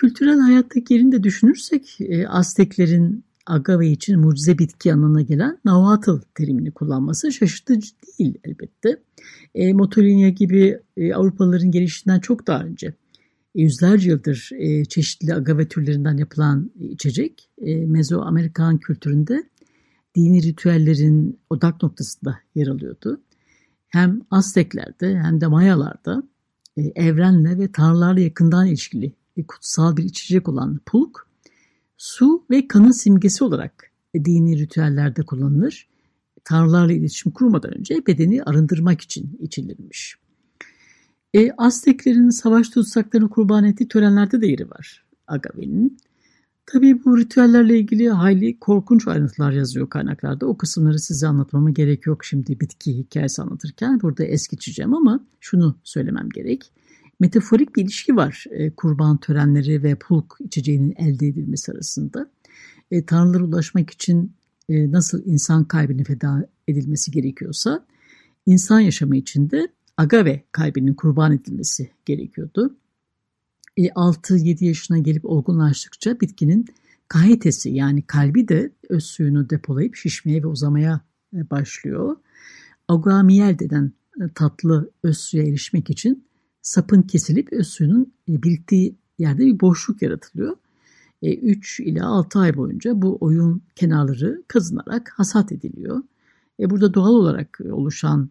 Kültürel 0.00 0.38
hayattaki 0.38 0.94
yerini 0.94 1.12
de 1.12 1.22
düşünürsek 1.22 2.00
e, 2.00 2.28
Azteklerin 2.28 3.24
agave 3.46 3.88
için 3.88 4.20
mucize 4.20 4.58
bitki 4.58 4.92
anlamına 4.92 5.22
gelen 5.22 5.58
nahuatl 5.64 6.20
terimini 6.34 6.70
kullanması 6.70 7.32
şaşırtıcı 7.32 7.88
değil 8.18 8.34
elbette. 8.44 9.02
E, 9.54 9.72
Motolinya 9.72 10.28
gibi 10.28 10.80
e, 10.96 11.14
Avrupalıların 11.14 11.70
gelişinden 11.70 12.20
çok 12.20 12.46
daha 12.46 12.64
önce 12.64 12.86
e, 12.86 13.62
yüzlerce 13.62 14.10
yıldır 14.10 14.50
e, 14.58 14.84
çeşitli 14.84 15.34
agave 15.34 15.68
türlerinden 15.68 16.16
yapılan 16.16 16.70
içecek 16.80 17.48
e, 17.58 17.86
Mezoamerikan 17.86 18.78
kültüründe 18.78 19.44
dini 20.16 20.42
ritüellerin 20.42 21.40
odak 21.50 21.82
noktasında 21.82 22.38
yer 22.54 22.66
alıyordu. 22.66 23.20
Hem 23.88 24.20
Azteklerde 24.30 25.18
hem 25.18 25.40
de 25.40 25.46
Mayalarda 25.46 26.22
e, 26.76 26.82
evrenle 26.82 27.58
ve 27.58 27.72
tanrılarla 27.72 28.20
yakından 28.20 28.66
ilişkili 28.66 29.19
e, 29.40 29.46
kutsal 29.46 29.96
bir 29.96 30.04
içecek 30.04 30.48
olan 30.48 30.80
pulk, 30.86 31.26
su 31.96 32.44
ve 32.50 32.68
kanın 32.68 32.90
simgesi 32.90 33.44
olarak 33.44 33.90
dini 34.14 34.58
ritüellerde 34.58 35.22
kullanılır. 35.22 35.88
Tanrılarla 36.44 36.92
iletişim 36.92 37.32
kurmadan 37.32 37.78
önce 37.78 38.06
bedeni 38.06 38.42
arındırmak 38.42 39.00
için 39.00 39.38
içilirmiş. 39.40 40.16
E, 41.34 41.50
Azteklerin 41.50 42.30
savaş 42.30 42.68
tutsaklarını 42.68 43.28
kurban 43.28 43.64
ettiği 43.64 43.88
törenlerde 43.88 44.40
de 44.40 44.46
yeri 44.46 44.70
var 44.70 45.04
Agave'nin. 45.26 45.98
Tabii 46.66 47.04
bu 47.04 47.18
ritüellerle 47.18 47.78
ilgili 47.78 48.10
hayli 48.10 48.58
korkunç 48.58 49.08
ayrıntılar 49.08 49.52
yazıyor 49.52 49.88
kaynaklarda. 49.88 50.46
O 50.46 50.56
kısımları 50.56 50.98
size 50.98 51.26
anlatmama 51.26 51.70
gerek 51.70 52.06
yok 52.06 52.24
şimdi 52.24 52.60
bitki 52.60 52.98
hikayesi 52.98 53.42
anlatırken. 53.42 54.00
Burada 54.02 54.24
es 54.24 54.48
geçeceğim 54.48 54.94
ama 54.94 55.20
şunu 55.40 55.76
söylemem 55.84 56.28
gerek. 56.28 56.72
Metaforik 57.20 57.76
bir 57.76 57.82
ilişki 57.82 58.16
var 58.16 58.44
e, 58.50 58.70
kurban 58.70 59.16
törenleri 59.16 59.82
ve 59.82 59.94
pulk 59.94 60.36
içeceğinin 60.40 60.94
elde 60.96 61.26
edilmesi 61.26 61.72
arasında. 61.72 62.30
E, 62.90 63.06
tanrılara 63.06 63.44
ulaşmak 63.44 63.90
için 63.90 64.32
e, 64.68 64.92
nasıl 64.92 65.26
insan 65.26 65.64
kalbinin 65.64 66.04
feda 66.04 66.48
edilmesi 66.68 67.10
gerekiyorsa 67.10 67.86
insan 68.46 68.80
yaşamı 68.80 69.16
için 69.16 69.50
de 69.50 69.68
agave 69.96 70.44
kalbinin 70.52 70.94
kurban 70.94 71.32
edilmesi 71.32 71.90
gerekiyordu. 72.04 72.76
6-7 73.78 74.64
yaşına 74.64 74.98
gelip 74.98 75.24
olgunlaştıkça 75.24 76.20
bitkinin 76.20 76.66
kahitesi 77.08 77.70
yani 77.70 78.02
kalbi 78.02 78.48
de 78.48 78.70
öz 78.88 79.04
suyunu 79.04 79.50
depolayıp 79.50 79.96
şişmeye 79.96 80.42
ve 80.42 80.46
uzamaya 80.46 81.00
e, 81.36 81.50
başlıyor. 81.50 82.16
Agamiel 82.88 83.58
denen 83.58 83.92
e, 84.20 84.28
tatlı 84.34 84.90
öz 85.02 85.18
suya 85.18 85.42
erişmek 85.42 85.90
için 85.90 86.24
sapın 86.62 87.02
kesilip 87.02 87.52
öz 87.52 87.66
suyunun 87.66 88.12
e, 88.28 88.42
biriktiği 88.42 88.96
yerde 89.18 89.46
bir 89.46 89.60
boşluk 89.60 90.02
yaratılıyor. 90.02 90.56
3 91.22 91.80
ile 91.80 92.02
6 92.02 92.38
ay 92.38 92.56
boyunca 92.56 93.02
bu 93.02 93.18
oyun 93.20 93.62
kenarları 93.76 94.42
kazınarak 94.48 95.12
hasat 95.16 95.52
ediliyor. 95.52 96.02
Burada 96.60 96.94
doğal 96.94 97.12
olarak 97.12 97.60
oluşan 97.70 98.30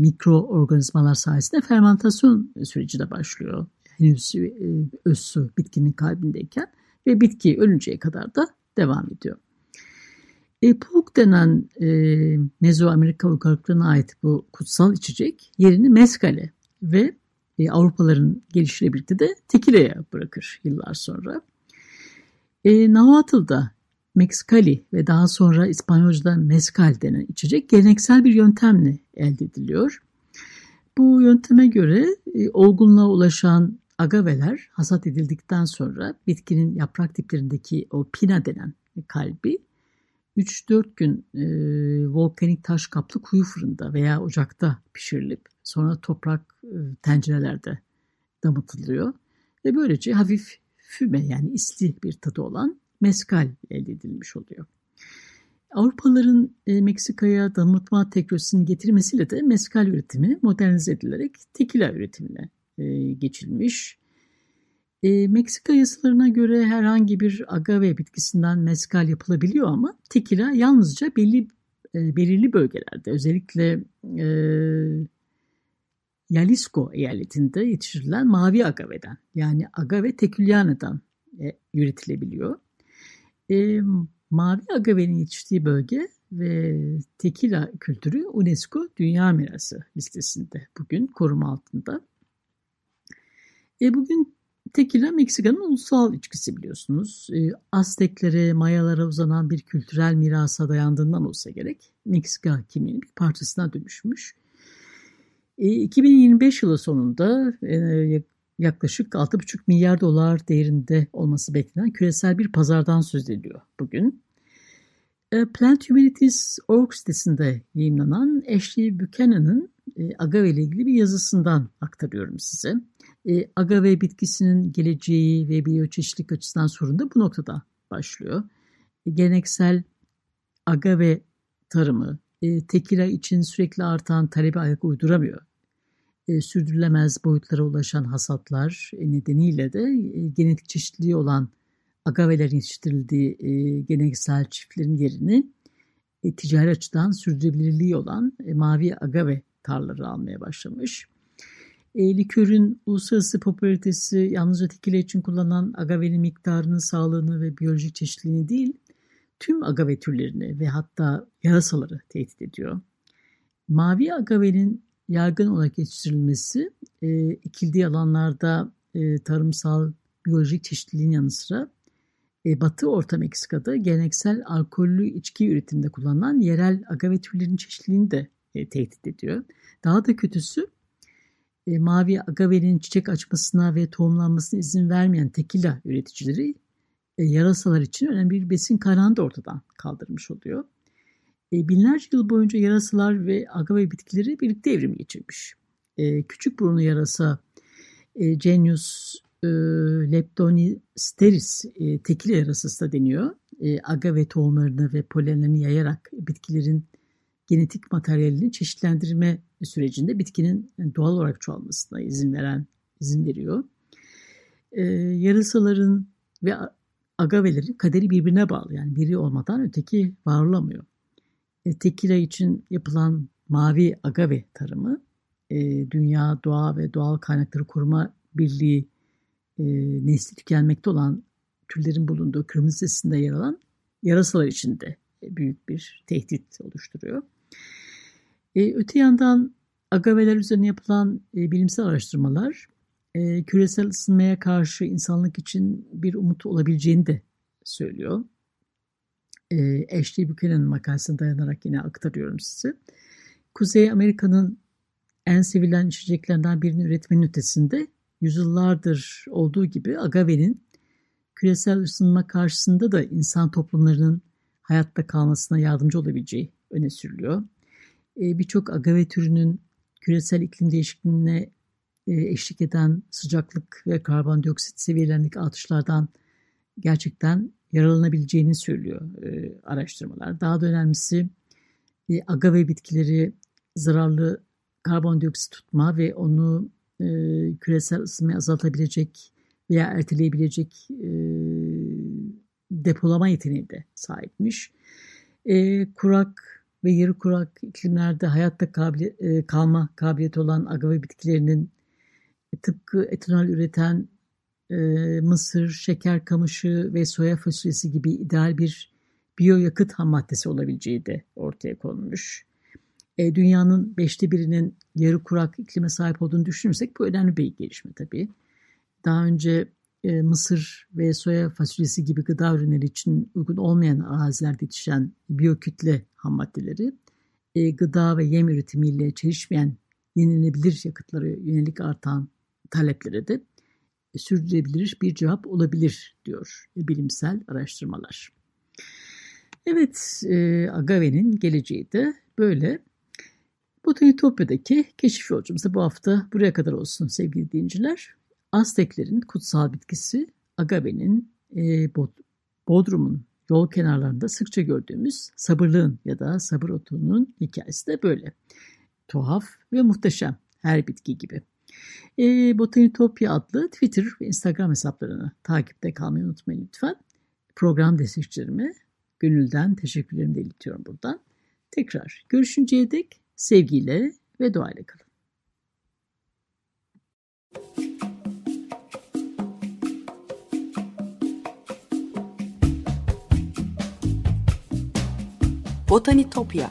mikroorganizmalar 0.00 1.14
sayesinde 1.14 1.60
fermentasyon 1.60 2.52
süreci 2.64 2.98
de 2.98 3.10
başlıyor 3.10 3.66
henüz 3.98 4.34
e, 4.34 5.58
bitkinin 5.58 5.92
kalbindeyken 5.92 6.66
ve 7.06 7.20
bitki 7.20 7.60
ölünceye 7.60 7.98
kadar 7.98 8.34
da 8.34 8.46
devam 8.78 9.06
ediyor. 9.12 9.36
E, 10.62 10.78
Puluk 10.78 11.16
denen 11.16 11.68
e, 11.80 11.86
Mezoamerika 12.60 13.28
uygarlıklarına 13.28 13.88
ait 13.88 14.12
bu 14.22 14.46
kutsal 14.52 14.92
içecek 14.92 15.52
yerini 15.58 15.88
meskale 15.88 16.52
ve 16.92 17.14
e, 17.58 17.70
Avrupalıların 17.70 18.42
gelişiyle 18.52 18.92
birlikte 18.92 19.18
de 19.18 19.34
tekilaya 19.48 20.04
bırakır 20.12 20.60
yıllar 20.64 20.94
sonra. 20.94 21.40
E, 22.64 22.92
Nahuatıl'da 22.92 23.70
Mexicali 24.14 24.84
ve 24.92 25.06
daha 25.06 25.28
sonra 25.28 25.66
İspanyolca'da 25.66 26.36
mezcal 26.36 27.00
denen 27.00 27.26
içecek 27.28 27.68
geleneksel 27.68 28.24
bir 28.24 28.34
yöntemle 28.34 28.98
elde 29.14 29.44
ediliyor. 29.44 30.02
Bu 30.98 31.22
yönteme 31.22 31.66
göre 31.66 32.06
e, 32.34 32.50
olgunluğa 32.50 33.08
ulaşan 33.08 33.78
agaveler 33.98 34.68
hasat 34.72 35.06
edildikten 35.06 35.64
sonra 35.64 36.14
bitkinin 36.26 36.74
yaprak 36.74 37.16
diplerindeki 37.16 37.86
o 37.90 38.06
pina 38.12 38.44
denen 38.44 38.74
kalbi 39.08 39.58
3-4 40.36 40.84
gün 40.96 41.24
e, 41.34 41.44
volkanik 42.08 42.64
taş 42.64 42.86
kaplı 42.86 43.22
kuyu 43.22 43.44
fırında 43.44 43.92
veya 43.92 44.20
ocakta 44.20 44.78
pişirilip 44.94 45.53
sonra 45.64 45.96
toprak 45.96 46.54
e, 46.64 46.76
tencerelerde 47.02 47.78
damıtılıyor 48.44 49.12
ve 49.64 49.74
böylece 49.74 50.12
hafif 50.12 50.58
füme 50.76 51.26
yani 51.26 51.50
isli 51.50 51.94
bir 52.02 52.12
tadı 52.12 52.42
olan 52.42 52.80
meskal 53.00 53.48
elde 53.70 53.92
edilmiş 53.92 54.36
oluyor. 54.36 54.66
Avrupalıların 55.70 56.54
e, 56.66 56.80
Meksika'ya 56.80 57.54
damıtma 57.54 58.10
teknolojisini 58.10 58.64
getirmesiyle 58.64 59.30
de 59.30 59.42
meskal 59.42 59.86
üretimi 59.86 60.38
modernize 60.42 60.92
edilerek 60.92 61.34
tekila 61.54 61.92
üretimine 61.92 62.48
e, 62.78 63.12
geçilmiş. 63.12 63.98
Meksika 65.28 65.72
yasalarına 65.72 66.28
göre 66.28 66.64
herhangi 66.64 67.20
bir 67.20 67.56
agave 67.56 67.98
bitkisinden 67.98 68.58
meskal 68.58 69.08
yapılabiliyor 69.08 69.68
ama 69.68 69.96
tekila 70.10 70.50
yalnızca 70.50 71.12
belli 71.16 71.48
belirli 71.94 72.52
bölgelerde 72.52 73.10
özellikle 73.10 73.80
Jalisco 76.30 76.90
eyaletinde 76.92 77.60
yetiştirilen 77.60 78.26
mavi 78.26 78.66
agaveden 78.66 79.16
yani 79.34 79.66
agave 79.72 80.16
tekülyana'dan 80.16 81.00
e, 81.40 81.52
üretilebiliyor. 81.74 82.58
E, 83.50 83.80
mavi 84.30 84.62
agavenin 84.74 85.14
yetiştiği 85.14 85.64
bölge 85.64 86.08
ve 86.32 86.80
tekila 87.18 87.70
kültürü 87.80 88.26
UNESCO 88.26 88.88
Dünya 88.96 89.32
Mirası 89.32 89.80
listesinde 89.96 90.68
bugün 90.78 91.06
koruma 91.06 91.52
altında. 91.52 92.00
E, 93.80 93.94
bugün 93.94 94.34
tekila 94.72 95.10
Meksika'nın 95.10 95.68
ulusal 95.68 96.14
içkisi 96.14 96.56
biliyorsunuz. 96.56 97.28
E, 97.32 97.50
Azteklere, 97.72 98.52
Mayalara 98.52 99.06
uzanan 99.06 99.50
bir 99.50 99.60
kültürel 99.60 100.14
mirasa 100.14 100.68
dayandığından 100.68 101.26
olsa 101.26 101.50
gerek 101.50 101.92
Meksika 102.04 102.64
kimliğinin 102.68 103.02
bir 103.02 103.12
parçasına 103.16 103.72
dönüşmüş. 103.72 104.34
E, 105.58 105.66
2025 105.68 106.62
yılı 106.62 106.78
sonunda 106.78 107.52
e, 107.62 108.22
yaklaşık 108.58 109.12
6,5 109.12 109.58
milyar 109.66 110.00
dolar 110.00 110.48
değerinde 110.48 111.06
olması 111.12 111.54
beklenen 111.54 111.90
küresel 111.90 112.38
bir 112.38 112.52
pazardan 112.52 113.00
söz 113.00 113.30
ediliyor 113.30 113.60
bugün. 113.80 114.22
E, 115.32 115.44
Plant 115.44 115.90
Humanities 115.90 116.58
Org 116.68 116.92
sitesinde 116.92 117.62
yayınlanan 117.74 118.42
Ashley 118.56 119.00
Buchanan'ın 119.00 119.70
e, 119.96 120.10
agave 120.18 120.50
ile 120.50 120.62
ilgili 120.62 120.86
bir 120.86 120.94
yazısından 120.94 121.68
aktarıyorum 121.80 122.38
size. 122.38 122.74
E, 123.28 123.50
agave 123.56 124.00
bitkisinin 124.00 124.72
geleceği 124.72 125.48
ve 125.48 125.64
biyoçeşitlik 125.64 126.32
açısından 126.32 126.66
sorun 126.66 126.98
da 126.98 127.14
bu 127.14 127.18
noktada 127.18 127.62
başlıyor. 127.90 128.42
Geleneksel 129.14 129.82
agave 130.66 131.20
tarımı 131.68 132.18
tekila 132.68 133.04
için 133.04 133.40
sürekli 133.40 133.84
artan 133.84 134.26
talebi 134.26 134.58
ayak 134.58 134.84
uyduramıyor 134.84 135.40
e, 136.28 136.40
sürdürülemez 136.40 137.24
boyutlara 137.24 137.62
ulaşan 137.62 138.04
hasatlar 138.04 138.90
e, 138.98 139.12
nedeniyle 139.12 139.72
de 139.72 139.82
e, 139.82 140.28
genetik 140.28 140.68
çeşitliliği 140.68 141.16
olan 141.16 141.48
agavelerin 142.04 142.54
yetiştirildiği 142.54 143.36
e, 143.40 143.80
geleneksel 143.80 144.44
çiftlerin 144.44 144.96
yerini 144.96 145.46
e, 146.22 146.34
ticari 146.34 146.70
açıdan 146.70 147.10
sürdürülebilirliği 147.10 147.96
olan 147.96 148.32
e, 148.46 148.54
mavi 148.54 148.96
agave 149.00 149.42
tarlaları 149.62 150.06
almaya 150.06 150.40
başlamış. 150.40 151.08
E, 151.94 152.16
likörün 152.16 152.80
uluslararası 152.86 153.40
popülaritesi 153.40 154.28
yalnızca 154.32 154.68
tekile 154.68 154.98
için 154.98 155.20
kullanılan 155.20 155.74
agavenin 155.76 156.20
miktarını, 156.20 156.80
sağlığını 156.80 157.40
ve 157.40 157.58
biyolojik 157.58 157.94
çeşitliliğini 157.94 158.48
değil, 158.48 158.72
tüm 159.40 159.62
agave 159.62 160.00
türlerini 160.00 160.60
ve 160.60 160.66
hatta 160.66 161.26
yarasaları 161.42 162.00
tehdit 162.08 162.42
ediyor. 162.42 162.80
Mavi 163.68 164.14
agavenin 164.14 164.84
yaygın 165.08 165.46
olarak 165.46 165.78
yetiştirilmesi 165.78 166.70
e, 167.02 167.08
ekildiği 167.46 167.86
alanlarda 167.86 168.72
e, 168.94 169.18
tarımsal 169.18 169.92
biyolojik 170.26 170.64
çeşitliliğin 170.64 171.10
yanı 171.10 171.30
sıra 171.30 171.70
e, 172.46 172.60
Batı 172.60 172.90
Orta 172.90 173.18
Meksika'da 173.18 173.76
geleneksel 173.76 174.42
alkollü 174.46 175.06
içki 175.06 175.50
üretiminde 175.50 175.88
kullanılan 175.88 176.40
yerel 176.40 176.82
agave 176.88 177.20
türlerinin 177.20 177.56
çeşitliliğini 177.56 178.10
de 178.10 178.28
e, 178.54 178.68
tehdit 178.68 179.06
ediyor. 179.06 179.44
Daha 179.84 180.04
da 180.04 180.16
kötüsü 180.16 180.66
e, 181.66 181.78
mavi 181.78 182.20
agavenin 182.20 182.78
çiçek 182.78 183.08
açmasına 183.08 183.74
ve 183.74 183.90
tohumlanmasına 183.90 184.60
izin 184.60 184.90
vermeyen 184.90 185.28
tekila 185.28 185.80
üreticileri 185.84 186.54
e, 187.18 187.24
yarasalar 187.24 187.80
için 187.80 188.06
önemli 188.06 188.30
bir 188.30 188.50
besin 188.50 188.78
kaynağını 188.78 189.16
da 189.16 189.22
ortadan 189.22 189.62
kaldırmış 189.78 190.30
oluyor. 190.30 190.64
E, 191.52 191.68
binlerce 191.68 192.08
yıl 192.12 192.28
boyunca 192.28 192.58
yarasalar 192.58 193.26
ve 193.26 193.46
agave 193.52 193.90
bitkileri 193.90 194.40
birlikte 194.40 194.70
evrim 194.70 194.94
geçirmiş. 194.94 195.54
E, 195.96 196.22
küçük 196.22 196.60
burunlu 196.60 196.82
yarasa 196.82 197.38
e, 198.16 198.34
Genius 198.34 199.14
e, 199.42 199.46
leptonisteris 200.12 201.64
e, 201.74 201.98
tekil 201.98 202.30
yarasası 202.30 202.86
da 202.86 202.92
deniyor. 202.92 203.34
E, 203.60 203.78
agave 203.82 204.28
tohumlarını 204.28 204.92
ve 204.92 205.02
polenlerini 205.02 205.60
yayarak 205.60 206.10
bitkilerin 206.12 206.84
genetik 207.46 207.92
materyalini 207.92 208.52
çeşitlendirme 208.52 209.38
sürecinde 209.62 210.18
bitkinin 210.18 210.72
doğal 210.96 211.12
olarak 211.12 211.40
çoğalmasına 211.40 212.00
izin 212.00 212.32
veren 212.32 212.66
izin 213.00 213.26
veriyor. 213.26 213.64
E, 214.72 214.82
yarasaların 215.18 216.06
ve 216.42 216.54
agavelerin 217.18 217.72
kaderi 217.72 218.10
birbirine 218.10 218.48
bağlı. 218.48 218.74
Yani 218.74 218.96
biri 218.96 219.16
olmadan 219.16 219.60
öteki 219.60 220.14
var 220.26 220.44
olamıyor. 220.44 220.84
E, 221.64 221.78
tekila 221.78 222.14
için 222.14 222.66
yapılan 222.70 223.28
mavi 223.48 223.96
agave 224.02 224.44
tarımı 224.54 225.02
e, 225.50 225.90
Dünya 225.90 226.38
Doğa 226.44 226.76
ve 226.76 226.94
Doğal 226.94 227.18
Kaynakları 227.18 227.64
Koruma 227.64 228.14
Birliği 228.34 228.88
e, 229.58 229.64
nesli 230.06 230.36
tükenmekte 230.36 230.90
olan 230.90 231.22
türlerin 231.68 232.08
bulunduğu 232.08 232.46
kırmızı 232.46 232.84
listesinde 232.84 233.18
yer 233.18 233.32
alan 233.32 233.58
yarasalar 234.02 234.46
için 234.46 234.80
de 234.80 234.96
büyük 235.22 235.68
bir 235.68 236.04
tehdit 236.06 236.60
oluşturuyor. 236.60 237.22
öte 238.56 238.98
yandan 238.98 239.54
agaveler 239.90 240.36
üzerine 240.36 240.66
yapılan 240.66 241.20
bilimsel 241.34 241.84
araştırmalar 241.84 242.68
küresel 243.46 243.86
ısınmaya 243.86 244.38
karşı 244.38 244.84
insanlık 244.84 245.38
için 245.38 245.88
bir 245.92 246.14
umut 246.14 246.46
olabileceğini 246.46 247.06
de 247.06 247.22
söylüyor 247.64 248.24
e, 249.50 249.86
Ashley 249.98 250.28
Buchanan'ın 250.28 250.68
makalesine 250.68 251.18
dayanarak 251.18 251.64
yine 251.64 251.80
aktarıyorum 251.80 252.40
size. 252.40 252.76
Kuzey 253.54 253.90
Amerika'nın 253.90 254.58
en 255.26 255.42
sevilen 255.42 255.88
içeceklerinden 255.88 256.62
birini 256.62 256.82
üretmenin 256.84 257.22
ötesinde 257.22 257.86
yüzyıllardır 258.20 259.24
olduğu 259.30 259.64
gibi 259.66 259.98
agavenin 259.98 260.64
küresel 261.34 261.78
ısınma 261.78 262.26
karşısında 262.26 262.92
da 262.92 263.02
insan 263.02 263.50
toplumlarının 263.50 264.22
hayatta 264.62 265.06
kalmasına 265.06 265.58
yardımcı 265.58 265.98
olabileceği 265.98 266.52
öne 266.70 266.90
sürülüyor. 266.90 267.42
E, 268.16 268.38
Birçok 268.38 268.72
agave 268.72 269.08
türünün 269.08 269.60
küresel 270.00 270.40
iklim 270.40 270.70
değişikliğine 270.70 271.38
e, 271.38 271.50
eşlik 272.06 272.60
eden 272.60 273.02
sıcaklık 273.10 273.82
ve 273.86 274.02
karbondioksit 274.02 274.80
seviyelerindeki 274.80 275.40
artışlardan 275.40 276.08
gerçekten 276.80 277.52
yaralanabileceğini 277.72 278.54
söylüyor 278.54 279.22
e, 279.22 279.52
araştırmalar. 279.62 280.40
Daha 280.40 280.60
da 280.60 280.66
önemlisi 280.66 281.28
e, 282.10 282.20
agave 282.26 282.68
bitkileri 282.68 283.32
zararlı 283.76 284.42
karbondioksit 284.82 285.52
tutma 285.52 285.96
ve 285.96 286.14
onu 286.14 286.68
e, 287.00 287.06
küresel 287.60 288.00
ısınmayı 288.00 288.36
azaltabilecek 288.36 289.32
veya 289.70 289.86
erteleyebilecek 289.86 290.88
e, 290.90 291.08
depolama 292.70 293.28
yeteneği 293.28 293.68
de 293.68 293.84
sahipmiş. 293.94 294.72
E, 295.46 295.86
kurak 295.92 296.64
ve 296.84 296.92
yarı 296.92 297.18
kurak 297.18 297.60
iklimlerde 297.62 298.26
hayatta 298.26 298.72
kabili, 298.72 299.16
e, 299.20 299.46
kalma 299.46 299.88
kabiliyeti 299.96 300.40
olan 300.40 300.66
agave 300.66 301.02
bitkilerinin 301.02 301.64
e, 301.64 301.73
tıpkı 302.56 303.04
etanol 303.10 303.44
üreten 303.44 304.08
e, 304.70 304.76
mısır, 305.20 305.68
şeker 305.68 306.24
kamışı 306.24 306.90
ve 306.94 307.06
soya 307.06 307.36
fasulyesi 307.36 307.90
gibi 307.90 308.10
ideal 308.12 308.58
bir 308.58 308.94
biyoyakıt 309.38 309.92
ham 309.92 310.08
maddesi 310.08 310.48
olabileceği 310.48 311.06
de 311.06 311.24
ortaya 311.36 311.78
konmuş. 311.78 312.46
E, 313.18 313.34
dünyanın 313.34 313.96
beşte 313.96 314.30
birinin 314.30 314.76
yarı 314.96 315.22
kurak 315.22 315.58
iklime 315.58 315.88
sahip 315.88 316.22
olduğunu 316.22 316.44
düşünürsek 316.44 316.98
bu 316.98 317.06
önemli 317.06 317.36
bir 317.36 317.56
gelişme 317.56 317.92
tabii. 317.92 318.28
Daha 319.04 319.24
önce 319.24 319.68
e, 320.04 320.22
mısır 320.22 320.88
ve 320.94 321.14
soya 321.14 321.50
fasulyesi 321.50 322.04
gibi 322.04 322.24
gıda 322.24 322.54
ürünleri 322.54 322.86
için 322.86 323.30
uygun 323.34 323.56
olmayan 323.56 324.00
arazilerde 324.00 324.64
yetişen 324.64 325.12
biyokütle 325.30 326.02
ham 326.16 326.32
maddeleri 326.32 326.92
e, 327.54 327.70
gıda 327.70 328.16
ve 328.16 328.24
yem 328.24 328.48
üretimiyle 328.48 329.10
çelişmeyen 329.10 329.76
yenilebilir 330.16 330.80
yakıtlara 330.84 331.28
yönelik 331.28 331.80
artan 331.80 332.28
taleplere 332.74 333.28
de 333.28 333.40
sürdürülebilir 334.16 334.98
bir 335.02 335.14
cevap 335.14 335.46
olabilir 335.46 336.16
diyor 336.24 336.66
bilimsel 336.76 337.40
araştırmalar. 337.48 338.32
Evet, 339.66 340.22
e, 340.26 340.68
Agave'nin 340.70 341.36
geleceği 341.36 341.92
de 341.92 342.14
böyle. 342.38 342.78
Botanitopya'daki 343.84 344.84
keşif 344.98 345.30
yolcumuz 345.30 345.64
da 345.64 345.74
bu 345.74 345.82
hafta 345.82 346.28
buraya 346.32 346.52
kadar 346.52 346.72
olsun 346.72 347.06
sevgili 347.06 347.52
dinciler. 347.52 348.14
Azteklerin 348.52 349.20
kutsal 349.20 349.72
bitkisi 349.72 350.26
agave'nin 350.56 351.32
e, 351.56 351.94
Bodrum'un 352.68 353.24
yol 353.50 353.70
kenarlarında 353.70 354.28
sıkça 354.28 354.62
gördüğümüz 354.62 355.30
sabırlığın 355.36 355.98
ya 356.04 356.18
da 356.18 356.40
sabır 356.40 356.68
otunun 356.68 357.34
hikayesi 357.40 357.86
de 357.86 358.02
böyle. 358.02 358.32
Tuhaf 359.08 359.44
ve 359.72 359.82
muhteşem 359.82 360.36
her 360.62 360.86
bitki 360.86 361.18
gibi. 361.18 361.42
E, 362.18 362.58
Botanitopya 362.58 363.32
adlı 363.32 363.70
Twitter 363.70 364.04
ve 364.20 364.26
Instagram 364.26 364.70
hesaplarını 364.70 365.30
takipte 365.42 365.94
kalmayı 365.94 366.24
unutmayın 366.24 366.62
lütfen. 366.62 366.96
Program 367.56 367.98
destekçilerime 367.98 368.72
gönülden 369.20 369.74
teşekkürlerimi 369.74 370.34
de 370.34 370.40
iletiyorum 370.40 370.84
buradan. 370.86 371.20
Tekrar 371.70 372.24
görüşünceye 372.28 372.90
dek 372.90 373.20
sevgiyle 373.36 374.12
ve 374.40 374.54
duayla 374.54 374.82
kalın. 374.86 375.04
Botanitopya 385.88 386.70